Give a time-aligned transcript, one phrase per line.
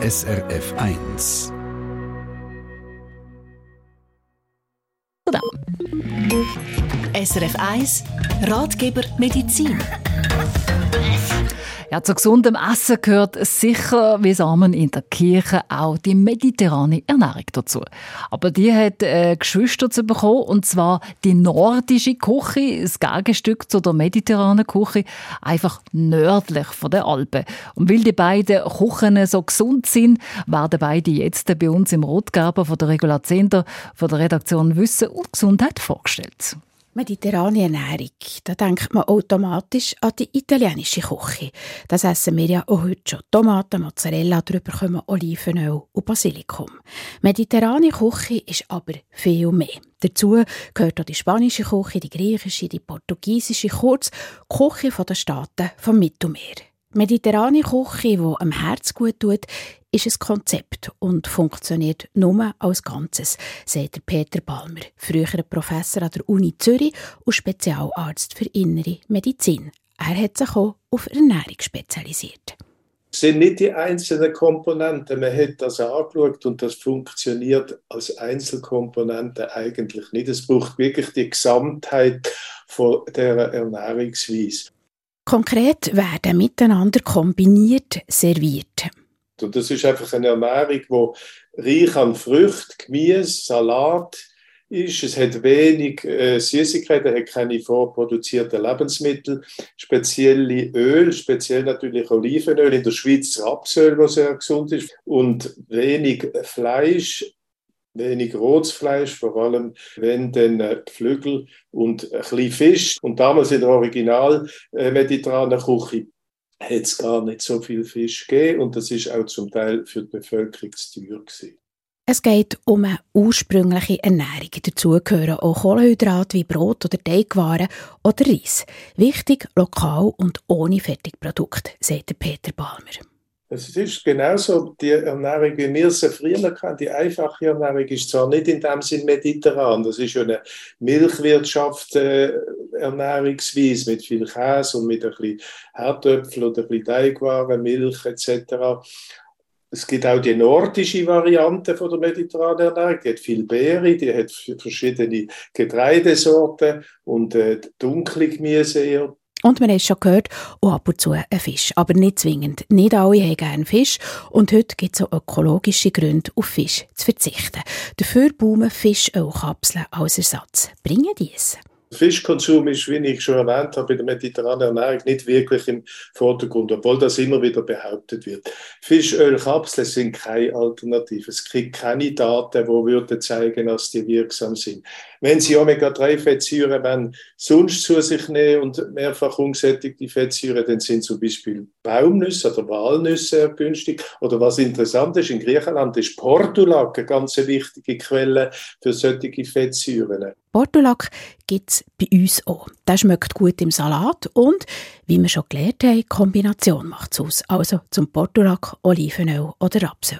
[0.00, 1.52] SRF 1.
[7.14, 8.04] SRF 1
[8.48, 9.76] Ratgeber Medizin.
[11.90, 17.44] Ja, zu gesundem Essen gehört sicher, wie Samen in der Kirche, auch die mediterrane Ernährung
[17.52, 17.80] dazu.
[18.30, 23.80] Aber die hat äh, Geschwister zu bekommen, und zwar die nordische Küche, das Gegenstück zu
[23.80, 25.04] der mediterranen Küche,
[25.40, 27.46] einfach nördlich von den Alpen.
[27.74, 32.66] Und weil die beiden Küchen so gesund sind, werden beide jetzt bei uns im Rotgerber
[32.66, 36.58] von der Regula Zender von der Redaktion Wissen und Gesundheit vorgestellt.
[36.98, 38.10] Mediterrane Ernährung,
[38.42, 41.52] da denkt man automatisch an die italienische Küche.
[41.86, 43.20] Das essen wir ja auch heute schon.
[43.30, 46.66] Tomaten, Mozzarella, darüber kommen Olivenöl und Basilikum.
[47.22, 49.80] Mediterrane Küche ist aber viel mehr.
[50.00, 50.42] Dazu
[50.74, 56.00] gehört auch die spanische Küche, die griechische, die portugiesische, kurz die Küche der Staaten vom
[56.00, 56.67] Mittelmeer.
[56.94, 59.44] Mediterrane Küche, die am Herz gut tut,
[59.92, 66.26] ist ein Konzept und funktioniert nur als Ganzes, sagt Peter Balmer, früherer Professor an der
[66.26, 66.94] Uni Zürich
[67.26, 69.70] und Spezialarzt für innere Medizin.
[69.98, 72.56] Er hat sich auch auf Ernährung spezialisiert.
[73.12, 75.20] Es sind nicht die einzelnen Komponenten.
[75.20, 80.28] Man hat das angeschaut und das funktioniert als Einzelkomponente eigentlich nicht.
[80.28, 82.32] Es braucht wirklich die Gesamtheit
[82.66, 84.70] von der Ernährungsweise.
[85.28, 88.88] Konkret werden miteinander kombiniert serviert.
[89.42, 91.14] Und das ist einfach eine Ernährung,
[91.58, 94.16] die reich an Früchten, Gemüse, Salat
[94.70, 95.02] ist.
[95.02, 99.42] Es hat wenig äh, Süßigkeiten, hat keine vorproduzierten Lebensmittel,
[99.76, 106.26] spezielle Öl, speziell natürlich Olivenöl, in der Schweiz Rapsöl, das sehr gesund ist, und wenig
[106.44, 107.26] Fleisch,
[107.94, 112.96] wenig rotes Fleisch, vor allem wenn dann äh, Flügel und ein bisschen Fisch.
[113.02, 116.06] Und damals in der original mediterranen Küche
[116.60, 120.02] hat es gar nicht so viel Fisch gegeben und das ist auch zum Teil für
[120.02, 121.58] die Bevölkerung zu teuer gewesen.
[122.10, 124.48] Es geht um eine ursprüngliche Ernährung.
[124.62, 127.68] Dazu gehören auch Kohlenhydrate wie Brot oder Teigwaren
[128.02, 128.64] oder Reis.
[128.96, 133.17] Wichtig, lokal und ohne Fertigprodukt, sagt Peter Balmer.
[133.50, 136.76] Es ist genauso die Ernährung, wie wir sie früher kennen.
[136.76, 140.42] Die einfache Ernährung ist zwar nicht in dem Sinn mediterran, das ist eine
[140.80, 142.32] Milchwirtschaft, äh,
[142.90, 145.40] mit viel Käse und mit ein bisschen
[145.72, 148.84] Herdöpfel oder ein bisschen Teigwaren, Milch etc.
[149.70, 153.00] Es gibt auch die nordische Variante von der mediterranen Ernährung.
[153.02, 154.30] Die hat viel Beere, die hat
[154.60, 160.28] verschiedene Getreidesorten und äh, dunkle Gemüse eher und man hat schon gehört,
[160.60, 161.72] auch ab und zu ein Fisch.
[161.76, 162.64] Aber nicht zwingend.
[162.68, 163.98] Nicht alle haben gerne Fisch.
[164.30, 167.62] Und heute gibt es auch ökologische Gründe, auf Fisch zu verzichten.
[167.96, 170.70] Dafür baumen Fischölkapseln als Ersatz.
[170.82, 171.58] Bringen die es?
[171.92, 175.84] Fischkonsum ist, wie ich schon erwähnt habe, bei der mediterranen Ernährung nicht wirklich im
[176.14, 178.50] Vordergrund, obwohl das immer wieder behauptet wird.
[178.82, 181.30] Fischölkapseln sind keine Alternative.
[181.30, 184.84] Es gibt keine Daten, die würden zeigen, dass die wirksam sind.
[185.20, 191.66] Wenn Sie Omega-3-Fettsäuren sonst zu sich nehmen und mehrfach ungesättigte Fettsäuren, dann sind zum Beispiel
[191.82, 194.02] Baumnüsse oder Walnüsse sehr günstig.
[194.20, 198.50] Oder was interessant ist, in Griechenland ist Portulak eine ganz wichtige Quelle
[198.82, 200.34] für solche Fettsäuren.
[200.58, 201.10] Portulak
[201.46, 202.66] gibt es bei uns auch.
[202.88, 204.66] Der schmeckt gut im Salat und,
[205.06, 207.44] wie wir schon gelernt haben, Kombination macht es aus.
[207.46, 210.18] Also zum Portulak, Olivenöl oder Rapsöl.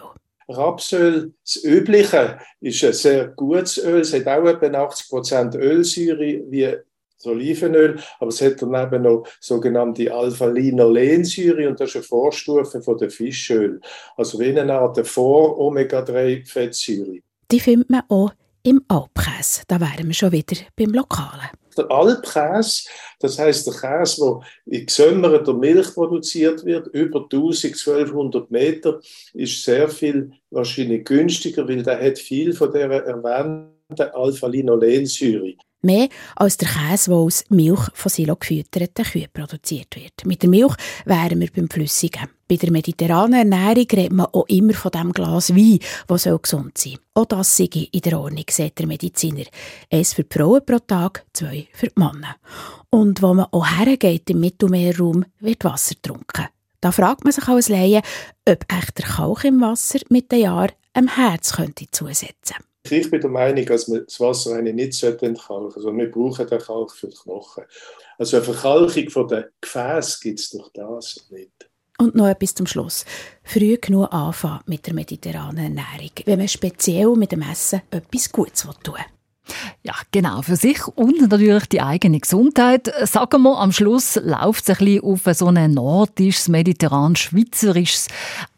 [0.48, 4.02] Rapsöl, das Übliche, ist ein sehr gutes Öl.
[4.02, 6.72] Es hat auch etwa 80% Ölsäure wie
[7.16, 12.96] das Olivenöl, aber es hat daneben noch sogenannte Alpha-Linolensäure und das ist eine Vorstufe von
[12.96, 13.80] der Fischöl.
[14.16, 17.22] Also wie eine Art Vor-Omega-3-Fettsäure.
[17.50, 18.30] Die findet man auch
[18.62, 19.62] im Alpkäse.
[19.68, 21.48] Da wären wir schon wieder beim Lokalen.
[21.76, 22.88] Der Alpkäse,
[23.20, 29.00] das heißt der Käse, der in gesämmerter Milch produziert wird, über 1200 Meter,
[29.34, 33.70] ist sehr viel wahrscheinlich günstiger, weil der hat viel von der erwähnten
[34.12, 35.54] Alpha-Linolensäure.
[35.82, 40.24] Mehr als der Käse, der aus Milch von Silo gefütterten Kühen produziert wird.
[40.24, 40.74] Mit der Milch
[41.04, 42.28] wären wir beim Flüssigen.
[42.48, 45.78] Bei der mediterranen Ernährung redet man auch immer von dem Glas Wein,
[46.08, 47.00] das gesund sein soll.
[47.14, 49.44] Auch das sei in der Ordnung, sagt der Mediziner.
[49.92, 52.36] Eins für die Frauen pro Tag, zwei für die Männer.
[52.90, 56.48] Und wo man auch hergeht im Mittelmeerraum, wird Wasser getrunken.
[56.80, 58.02] Da fragt man sich als Laie,
[58.48, 62.56] ob echt der Kalk im Wasser mit den Jahren am Herz könnte zusetzen
[62.92, 65.76] ich bin der Meinung, dass man das Wasser nicht entkalken sollte.
[65.76, 67.64] Also wir brauchen den Kalk für die Knochen.
[68.18, 71.70] Also eine Verkalkung von den Gefäßen gibt es durch das nicht.
[71.98, 73.04] Und noch etwas zum Schluss.
[73.42, 78.62] Früh genug anfangen mit der mediterranen Ernährung, wenn man speziell mit dem Essen etwas Gutes
[78.62, 79.17] tun will.
[79.82, 82.92] Ja, genau, für sich und natürlich die eigene Gesundheit.
[83.04, 88.08] Sagen wir, am Schluss läuft es ein bisschen auf so ein nordisches, mediterran-schweizerisches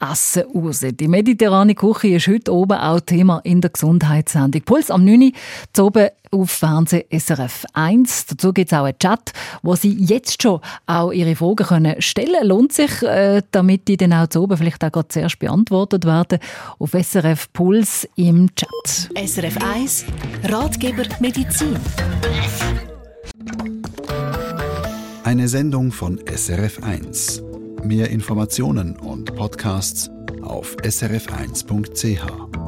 [0.00, 0.80] Essen aus.
[0.80, 4.62] Die mediterrane Küche ist heute oben auch Thema in der Gesundheitssendung.
[4.62, 5.32] Puls am 9.
[5.78, 8.26] Uhr oben auf Fernsehen SRF 1.
[8.26, 9.32] Dazu gibt es auch einen Chat,
[9.62, 12.48] wo Sie jetzt schon auch Ihre Fragen können stellen können.
[12.48, 16.38] Lohnt sich, äh, damit die dann auch zu oben vielleicht auch zuerst beantwortet werden,
[16.78, 19.10] auf SRF Puls im Chat.
[19.14, 20.04] SRF 1
[20.44, 21.76] Ratgeber Medizin.
[25.24, 27.42] Eine Sendung von SRF 1.
[27.84, 30.10] Mehr Informationen und Podcasts
[30.42, 32.59] auf srf1.ch.